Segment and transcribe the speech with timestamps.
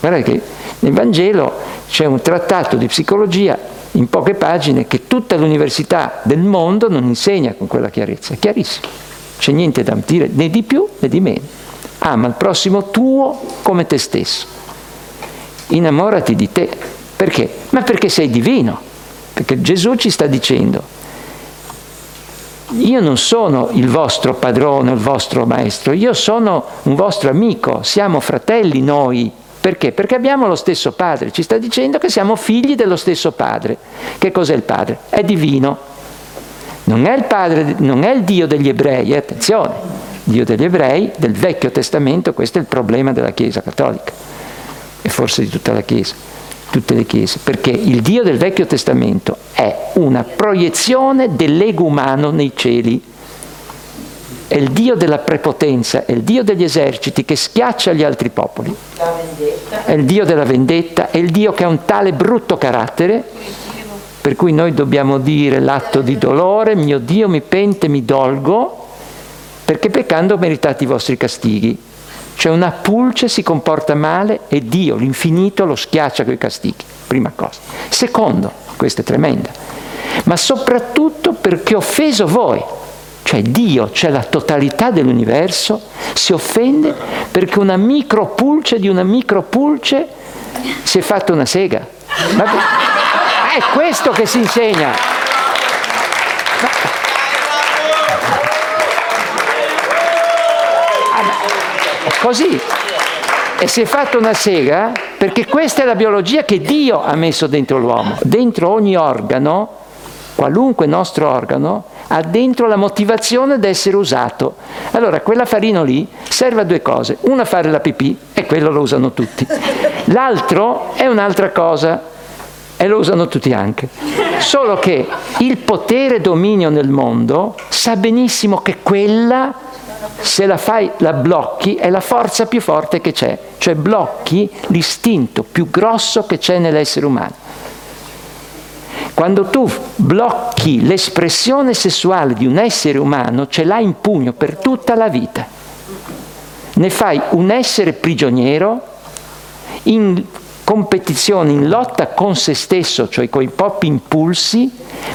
[0.00, 0.40] Guardate che
[0.80, 1.52] nel Vangelo
[1.88, 3.58] c'è un trattato di psicologia
[3.92, 8.86] in poche pagine che tutta l'università del mondo non insegna con quella chiarezza, è chiarissimo.
[9.38, 11.46] C'è niente da dire né di più né di meno.
[12.00, 14.46] Ama il prossimo tuo come te stesso.
[15.68, 16.68] Innamorati di te.
[17.16, 17.48] Perché?
[17.70, 18.80] Ma perché sei divino.
[19.32, 20.82] Perché Gesù ci sta dicendo,
[22.70, 28.20] io non sono il vostro padrone, il vostro maestro, io sono un vostro amico, siamo
[28.20, 29.30] fratelli noi.
[29.68, 29.92] Perché?
[29.92, 33.76] Perché abbiamo lo stesso padre, ci sta dicendo che siamo figli dello stesso padre.
[34.16, 34.96] Che cos'è il padre?
[35.10, 35.76] È divino.
[36.84, 39.74] Non è il padre, non è il Dio degli ebrei, eh, attenzione,
[40.24, 44.10] Dio degli ebrei, del Vecchio Testamento, questo è il problema della Chiesa cattolica
[45.02, 46.14] e forse di tutta la Chiesa,
[46.70, 52.52] tutte le Chiese, perché il Dio del Vecchio Testamento è una proiezione dell'ego umano nei
[52.54, 53.02] cieli
[54.48, 58.74] è il Dio della prepotenza, è il Dio degli eserciti che schiaccia gli altri popoli.
[59.84, 63.24] È il Dio della vendetta, è il Dio che ha un tale brutto carattere
[64.20, 68.88] per cui noi dobbiamo dire l'atto di dolore, mio Dio mi pente, mi dolgo,
[69.64, 71.80] perché peccando ho meritato i vostri castighi.
[72.34, 77.32] Cioè una pulce si comporta male e Dio, l'infinito, lo schiaccia con i castighi, prima
[77.34, 77.58] cosa.
[77.88, 79.50] Secondo, questa è tremenda,
[80.24, 82.62] ma soprattutto perché ho offeso voi
[83.28, 85.82] cioè Dio, cioè la totalità dell'universo,
[86.14, 86.94] si offende
[87.30, 90.08] perché una micropulce di una micropulce
[90.82, 91.86] si è fatta una sega.
[92.36, 92.44] Ma
[93.54, 94.92] è questo che si insegna.
[102.22, 102.58] Così.
[103.58, 107.46] E si è fatta una sega perché questa è la biologia che Dio ha messo
[107.46, 108.16] dentro l'uomo.
[108.22, 109.87] Dentro ogni organo,
[110.38, 114.54] qualunque nostro organo, ha dentro la motivazione ad essere usato.
[114.92, 119.10] Allora quell'affarino lì serve a due cose, una fare la pipì e quello lo usano
[119.10, 119.44] tutti,
[120.04, 122.00] l'altro è un'altra cosa
[122.76, 123.88] e lo usano tutti anche.
[124.38, 125.08] Solo che
[125.38, 129.52] il potere dominio nel mondo sa benissimo che quella,
[130.20, 135.42] se la fai, la blocchi, è la forza più forte che c'è, cioè blocchi l'istinto
[135.42, 137.46] più grosso che c'è nell'essere umano.
[139.18, 144.94] Quando tu blocchi l'espressione sessuale di un essere umano, ce l'hai in pugno per tutta
[144.94, 145.44] la vita.
[146.74, 148.80] Ne fai un essere prigioniero
[149.82, 150.22] in
[150.62, 154.70] competizione, in lotta con se stesso, cioè con i propri impulsi,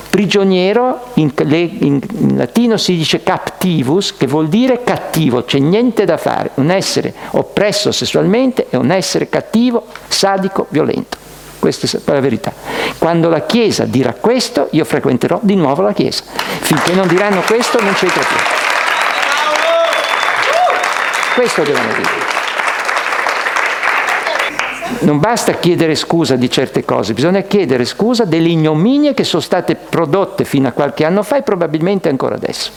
[0.09, 6.17] prigioniero, in, in, in, latino si dice captivus, che vuol dire cattivo, c'è niente da
[6.17, 11.22] fare, un essere oppresso sessualmente è un essere cattivo, sadico, violento.
[11.63, 12.51] Questa è la verità.
[12.97, 16.21] Quando la Chiesa dirà questo, io frequenterò di nuovo la Chiesa.
[16.59, 18.35] Finché non diranno questo, non c'entro più.
[21.35, 22.09] Questo devono dire.
[25.05, 29.75] Non basta chiedere scusa di certe cose, bisogna chiedere scusa delle ignominie che sono state
[29.75, 32.71] prodotte fino a qualche anno fa e probabilmente ancora adesso.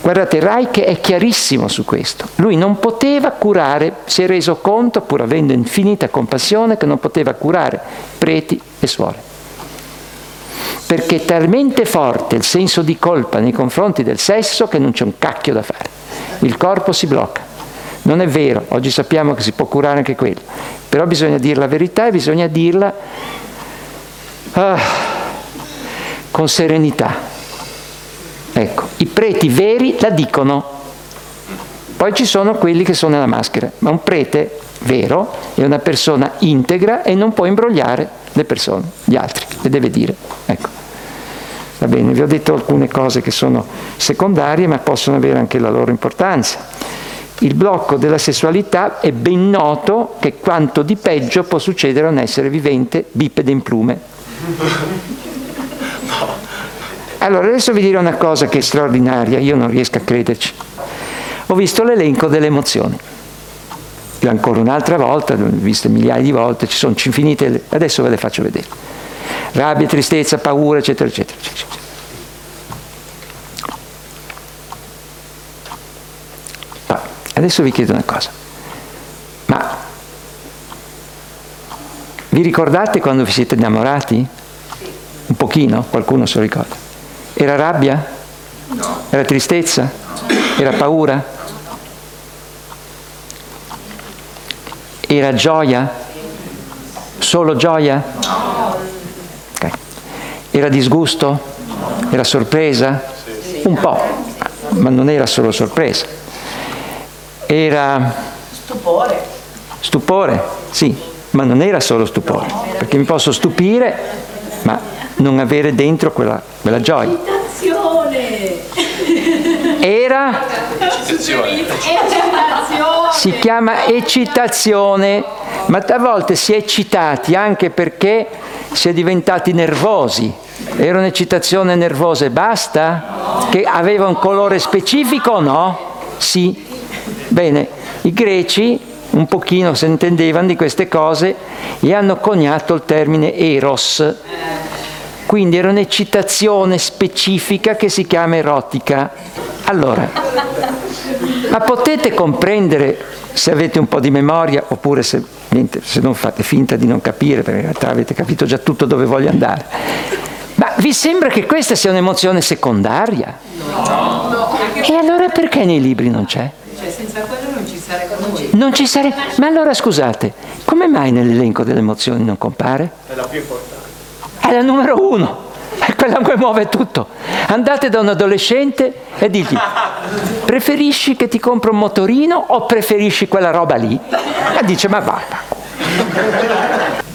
[0.00, 2.28] Guardate, Reich è chiarissimo su questo.
[2.36, 7.34] Lui non poteva curare, si è reso conto, pur avendo infinita compassione, che non poteva
[7.34, 7.80] curare
[8.18, 9.18] preti e suore.
[10.86, 15.02] Perché è talmente forte il senso di colpa nei confronti del sesso che non c'è
[15.02, 15.90] un cacchio da fare.
[16.40, 17.42] Il corpo si blocca.
[18.02, 20.40] Non è vero, oggi sappiamo che si può curare anche quello,
[20.88, 22.94] però bisogna dire la verità e bisogna dirla
[24.52, 24.78] ah,
[26.30, 27.34] con serenità
[28.58, 30.74] Ecco, i preti veri la dicono.
[31.96, 36.32] Poi ci sono quelli che sono nella maschera, ma un prete vero è una persona
[36.40, 40.14] integra e non può imbrogliare le persone, gli altri, le deve dire.
[40.44, 40.68] Ecco.
[41.78, 43.64] Va bene, vi ho detto alcune cose che sono
[43.96, 46.68] secondarie, ma possono avere anche la loro importanza.
[47.40, 52.18] Il blocco della sessualità è ben noto che quanto di peggio può succedere a un
[52.18, 54.00] essere vivente bipede in plume.
[57.26, 60.54] Allora, adesso vi dirò una cosa che è straordinaria, io non riesco a crederci.
[61.46, 62.96] Ho visto l'elenco delle emozioni.
[64.20, 68.16] Io ancora un'altra volta, l'ho visto migliaia di volte, ci sono infinite, adesso ve le
[68.16, 68.66] faccio vedere.
[69.52, 71.84] Rabbia, tristezza, paura, eccetera, eccetera, eccetera.
[77.34, 78.30] Adesso vi chiedo una cosa.
[79.46, 79.76] Ma
[82.28, 84.26] vi ricordate quando vi siete innamorati?
[85.26, 85.84] Un pochino?
[85.90, 86.85] Qualcuno se lo ricorda?
[87.38, 88.02] Era rabbia?
[88.68, 89.00] No.
[89.10, 89.82] Era tristezza?
[89.82, 90.34] No.
[90.58, 91.22] Era paura?
[95.06, 95.92] Era gioia?
[97.18, 98.02] Solo gioia?
[98.22, 98.76] No.
[99.54, 99.70] Okay.
[100.50, 101.38] Era disgusto?
[102.10, 103.02] Era sorpresa?
[103.64, 104.00] Un po',
[104.70, 106.06] ma non era solo sorpresa.
[107.44, 108.14] Era
[108.50, 109.24] stupore.
[109.80, 110.96] Stupore, sì,
[111.32, 112.46] ma non era solo stupore,
[112.78, 114.25] perché mi posso stupire,
[115.16, 117.18] non avere dentro quella, quella gioia.
[119.80, 120.44] Era?
[123.12, 125.24] Si chiama eccitazione,
[125.66, 128.26] ma a volte si è eccitati anche perché
[128.72, 130.32] si è diventati nervosi.
[130.76, 133.46] Era un'eccitazione nervosa e basta?
[133.50, 135.78] Che aveva un colore specifico o no?
[136.18, 136.64] Sì.
[137.28, 137.68] Bene,
[138.02, 138.78] i greci
[139.10, 141.34] un pochino si intendevano di queste cose
[141.80, 144.14] e hanno coniato il termine eros.
[145.36, 149.12] Quindi era un'eccitazione specifica che si chiama erotica.
[149.64, 150.08] Allora,
[151.50, 152.98] ma potete comprendere,
[153.34, 155.22] se avete un po' di memoria, oppure se,
[155.82, 159.04] se non fate finta di non capire, perché in realtà avete capito già tutto dove
[159.04, 159.66] voglio andare,
[160.54, 163.38] ma vi sembra che questa sia un'emozione secondaria?
[163.58, 164.56] No.
[164.72, 166.50] E allora perché nei libri non c'è?
[166.78, 168.48] Cioè, senza quello non ci sarebbe noi.
[168.54, 169.16] Non ci sarebbe.
[169.36, 170.32] Ma allora scusate,
[170.64, 172.90] come mai nell'elenco delle emozioni non compare?
[173.06, 173.75] È la più importante.
[174.38, 175.44] È la numero uno.
[175.78, 177.08] È quella che muove tutto.
[177.46, 179.56] Andate da un adolescente e digli,
[180.44, 183.98] preferisci che ti compro un motorino o preferisci quella roba lì?
[184.60, 185.02] E dice, ma.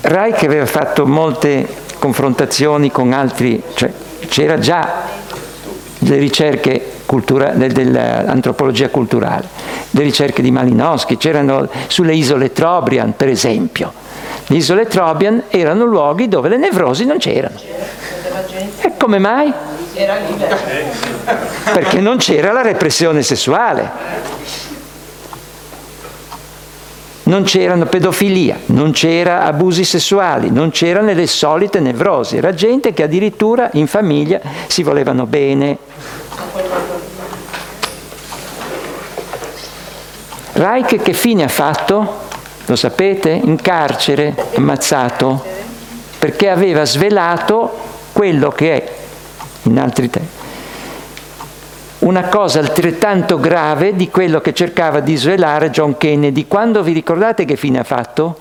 [0.02, 1.68] Rai che aveva fatto molte
[2.00, 3.92] confrontazioni con altri, cioè
[4.28, 5.04] c'era già
[6.00, 9.48] le ricerche cultura, dell'antropologia culturale,
[9.92, 13.92] le ricerche di Malinowski, c'erano sulle isole Trobriand per esempio.
[14.48, 17.60] Le isole Trobriand erano luoghi dove le nevrosi non c'erano.
[18.82, 19.54] E come mai?
[21.74, 24.32] Perché non c'era la repressione sessuale.
[27.32, 33.04] non c'erano pedofilia, non c'era abusi sessuali, non c'erano le solite nevrosi, era gente che
[33.04, 35.78] addirittura in famiglia si volevano bene.
[40.52, 42.30] Reich che fine ha fatto?
[42.66, 43.30] Lo sapete?
[43.30, 45.44] In carcere, ammazzato,
[46.20, 47.72] perché aveva svelato
[48.14, 48.92] quello che è,
[49.64, 50.40] in altri tempi,
[52.00, 56.48] una cosa altrettanto grave di quello che cercava di svelare John Kennedy.
[56.48, 58.38] Quando vi ricordate che fine ha fatto?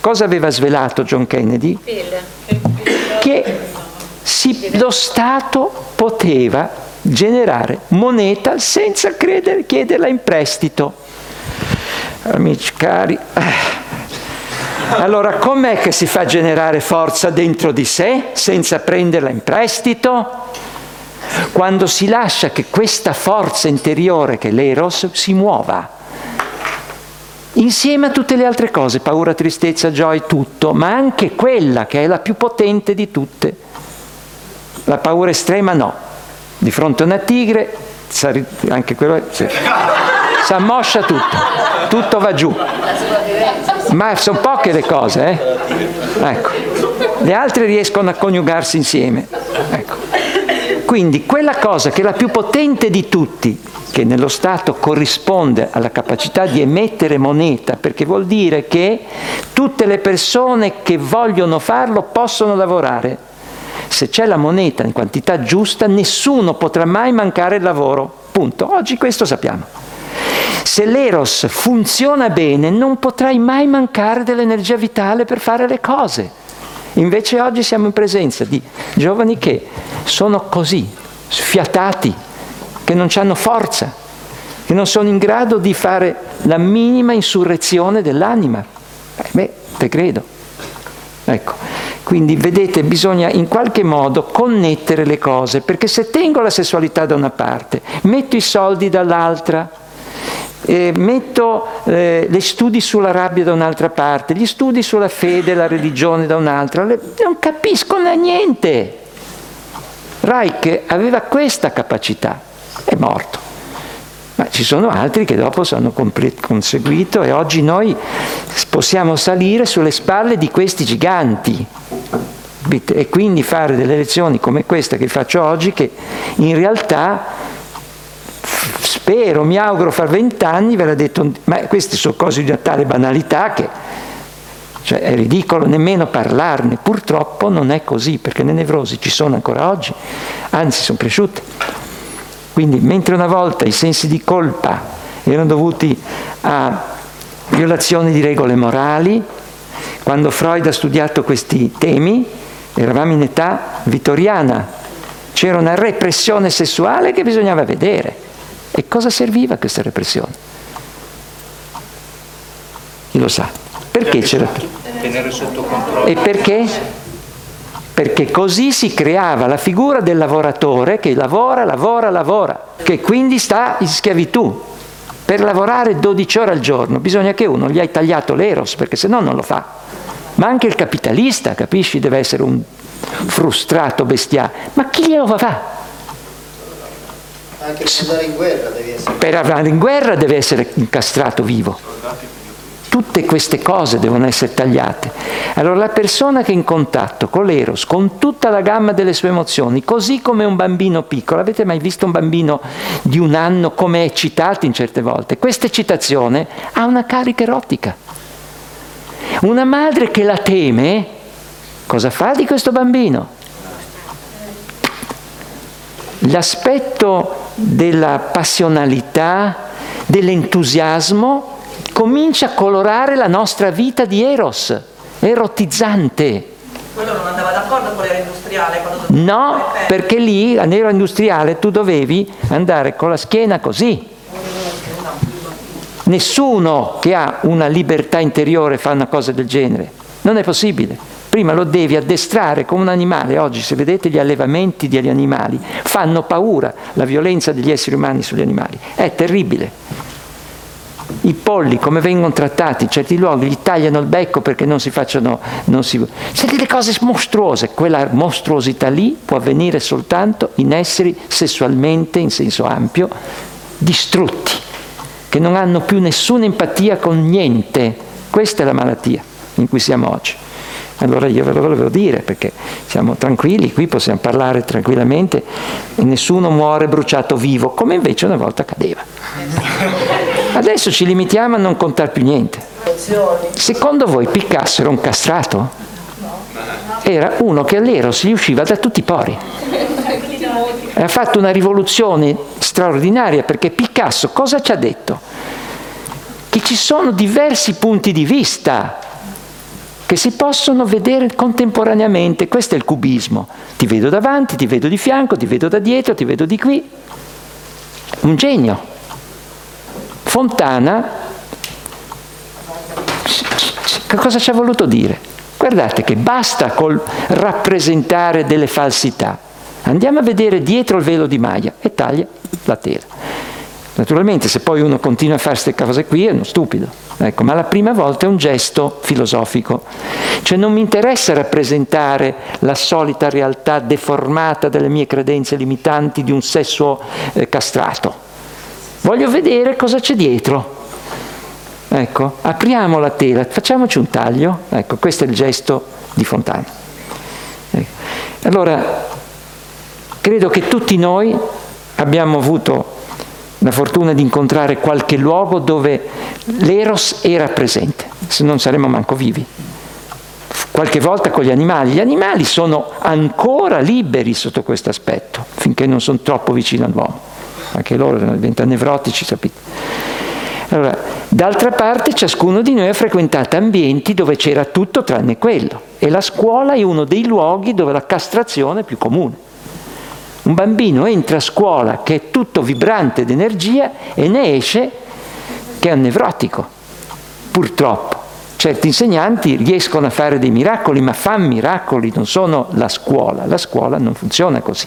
[0.00, 1.78] Cosa aveva svelato John Kennedy?
[3.20, 3.58] Che
[4.22, 6.70] si, lo Stato poteva
[7.00, 10.94] generare moneta senza credere, chiederla in prestito.
[12.28, 13.16] Amici cari,
[14.98, 20.48] allora com'è che si fa generare forza dentro di sé senza prenderla in prestito?
[21.52, 25.88] Quando si lascia che questa forza interiore, che è l'eros, si muova.
[27.54, 32.06] Insieme a tutte le altre cose, paura, tristezza, gioia, tutto, ma anche quella che è
[32.08, 33.56] la più potente di tutte.
[34.84, 35.94] La paura estrema no.
[36.58, 37.76] Di fronte a una tigre,
[38.68, 39.46] anche quello sì.
[40.46, 41.36] Si ammoscia tutto,
[41.88, 42.54] tutto va giù.
[43.90, 46.22] Ma sono poche le cose, eh?
[46.22, 46.50] Ecco.
[47.22, 49.26] Le altre riescono a coniugarsi insieme.
[49.70, 49.96] Ecco.
[50.84, 53.60] Quindi quella cosa che è la più potente di tutti,
[53.90, 59.00] che nello Stato corrisponde alla capacità di emettere moneta, perché vuol dire che
[59.52, 63.18] tutte le persone che vogliono farlo possono lavorare.
[63.88, 68.12] Se c'è la moneta in quantità giusta, nessuno potrà mai mancare il lavoro.
[68.30, 68.72] Punto.
[68.72, 69.85] Oggi questo sappiamo.
[70.66, 76.28] Se l'eros funziona bene, non potrai mai mancare dell'energia vitale per fare le cose.
[76.94, 78.60] Invece oggi siamo in presenza di
[78.94, 79.64] giovani che
[80.02, 80.84] sono così,
[81.28, 82.12] sfiatati,
[82.82, 83.94] che non hanno forza,
[84.66, 88.62] che non sono in grado di fare la minima insurrezione dell'anima.
[89.18, 90.24] Eh, beh, te credo.
[91.26, 91.54] Ecco,
[92.02, 97.14] quindi vedete, bisogna in qualche modo connettere le cose, perché se tengo la sessualità da
[97.14, 99.84] una parte, metto i soldi dall'altra,
[100.66, 105.54] eh, metto eh, gli studi sulla rabbia da un'altra parte, gli studi sulla fede e
[105.54, 108.98] la religione da un'altra, le, non capiscono niente.
[110.20, 112.40] Reich aveva questa capacità,
[112.84, 113.38] è morto.
[114.34, 115.92] Ma ci sono altri che dopo hanno
[116.40, 117.96] conseguito e oggi noi
[118.68, 121.66] possiamo salire sulle spalle di questi giganti
[122.68, 125.90] e quindi fare delle lezioni come questa che faccio oggi che
[126.36, 127.24] in realtà
[128.86, 133.52] spero, mi auguro fra vent'anni verrà detto, ma queste sono cose di una tale banalità
[133.52, 133.68] che
[134.82, 136.78] cioè, è ridicolo nemmeno parlarne.
[136.80, 139.92] Purtroppo non è così, perché le nevrosi ci sono ancora oggi,
[140.50, 141.42] anzi sono cresciute.
[142.52, 144.80] Quindi mentre una volta i sensi di colpa
[145.24, 146.00] erano dovuti
[146.42, 146.94] a
[147.48, 149.22] violazioni di regole morali,
[150.04, 152.24] quando Freud ha studiato questi temi,
[152.74, 154.66] eravamo in età vittoriana,
[155.32, 158.16] c'era una repressione sessuale che bisognava vedere.
[158.78, 160.32] E cosa serviva questa repressione?
[163.10, 163.48] Chi lo sa?
[163.90, 164.46] Perché c'era?
[165.00, 166.04] Tenere sotto controllo.
[166.04, 166.68] E perché?
[167.94, 173.76] Perché così si creava la figura del lavoratore che lavora, lavora, lavora, che quindi sta
[173.78, 174.62] in schiavitù.
[175.24, 179.08] Per lavorare 12 ore al giorno bisogna che uno gli hai tagliato l'eros, perché se
[179.08, 179.64] no non lo fa.
[180.34, 182.60] Ma anche il capitalista, capisci, deve essere un
[183.24, 184.52] frustrato bestiale.
[184.74, 185.75] Ma chi glielo fa?
[187.58, 189.14] Anche per andare in guerra devi essere.
[189.16, 191.78] Per andare in guerra deve essere incastrato vivo.
[192.88, 195.10] Tutte queste cose devono essere tagliate.
[195.54, 199.28] Allora la persona che è in contatto con l'eros, con tutta la gamma delle sue
[199.28, 202.60] emozioni, così come un bambino piccolo, avete mai visto un bambino
[203.02, 205.38] di un anno come è eccitato in certe volte?
[205.38, 207.94] Questa eccitazione ha una carica erotica.
[209.40, 211.06] Una madre che la teme,
[211.86, 213.35] cosa fa di questo bambino?
[216.20, 219.56] L'aspetto della passionalità,
[220.06, 221.58] dell'entusiasmo,
[221.92, 224.74] comincia a colorare la nostra vita di eros,
[225.20, 226.54] erotizzante.
[226.94, 228.80] Quello non andava d'accordo con l'era industriale?
[229.08, 234.14] No, perché lì, nero industriale, tu dovevi andare con la schiena così.
[236.04, 239.90] Nessuno che ha una libertà interiore fa una cosa del genere.
[240.22, 240.96] Non è possibile.
[241.36, 243.36] Prima lo devi addestrare come un animale.
[243.36, 248.40] Oggi, se vedete gli allevamenti degli animali, fanno paura la violenza degli esseri umani sugli
[248.40, 248.78] animali.
[248.94, 249.70] È terribile.
[251.20, 254.90] I polli, come vengono trattati in certi luoghi, gli tagliano il becco perché non si
[254.90, 255.38] facciano...
[255.64, 255.98] Non si...
[255.98, 257.68] Delle cose mostruose.
[257.68, 263.10] Quella mostruosità lì può avvenire soltanto in esseri sessualmente, in senso ampio,
[263.76, 264.52] distrutti,
[265.28, 267.94] che non hanno più nessuna empatia con niente.
[268.30, 269.22] Questa è la malattia
[269.56, 270.44] in cui siamo oggi.
[270.98, 272.52] Allora io ve lo volevo dire perché
[272.86, 275.44] siamo tranquilli, qui possiamo parlare tranquillamente
[275.94, 279.02] e nessuno muore bruciato vivo, come invece una volta accadeva.
[280.54, 282.58] Adesso ci limitiamo a non contare più niente.
[283.50, 285.70] Secondo voi Picasso era un castrato?
[287.02, 289.36] Era uno che all'eros gli usciva da tutti i pori.
[290.94, 295.20] E ha fatto una rivoluzione straordinaria perché Picasso cosa ci ha detto?
[296.48, 298.98] Che ci sono diversi punti di vista
[300.06, 302.46] che si possono vedere contemporaneamente.
[302.46, 303.48] Questo è il cubismo.
[303.76, 306.88] Ti vedo davanti, ti vedo di fianco, ti vedo da dietro, ti vedo di qui.
[308.20, 308.94] Un genio.
[310.22, 311.08] Fontana,
[314.06, 315.18] che cosa ci ha voluto dire?
[315.56, 319.38] Guardate che basta col rappresentare delle falsità.
[319.82, 322.26] Andiamo a vedere dietro il velo di Maya e taglia
[322.64, 323.04] la tela.
[323.94, 326.86] Naturalmente se poi uno continua a fare queste cose qui è uno stupido,
[327.18, 329.82] ecco, ma la prima volta è un gesto filosofico.
[330.42, 336.42] Cioè non mi interessa rappresentare la solita realtà deformata delle mie credenze limitanti di un
[336.42, 337.00] sesso
[337.32, 338.14] eh, castrato.
[339.02, 340.84] Voglio vedere cosa c'è dietro.
[341.88, 344.60] Ecco, apriamo la tela, facciamoci un taglio.
[344.68, 346.64] Ecco, questo è il gesto di Fontana.
[347.70, 347.90] Ecco.
[348.42, 349.06] Allora,
[350.20, 351.36] credo che tutti noi
[351.96, 352.95] abbiamo avuto
[353.66, 356.08] la fortuna di incontrare qualche luogo dove
[356.44, 359.44] l'eros era presente, se non saremmo manco vivi.
[360.70, 361.92] Qualche volta con gli animali.
[361.92, 367.34] Gli animali sono ancora liberi sotto questo aspetto, finché non sono troppo vicini all'uomo
[367.72, 369.60] anche loro diventano nevrotici, capite?
[370.70, 370.96] Allora,
[371.28, 376.20] d'altra parte ciascuno di noi ha frequentato ambienti dove c'era tutto tranne quello e la
[376.20, 379.44] scuola è uno dei luoghi dove la castrazione è più comune.
[380.46, 384.90] Un bambino entra a scuola che è tutto vibrante d'energia e ne esce
[385.80, 386.64] che è un nevrotico,
[387.50, 388.22] purtroppo.
[388.54, 393.44] Certi insegnanti riescono a fare dei miracoli, ma fanno miracoli, non sono la scuola.
[393.44, 394.86] La scuola non funziona così.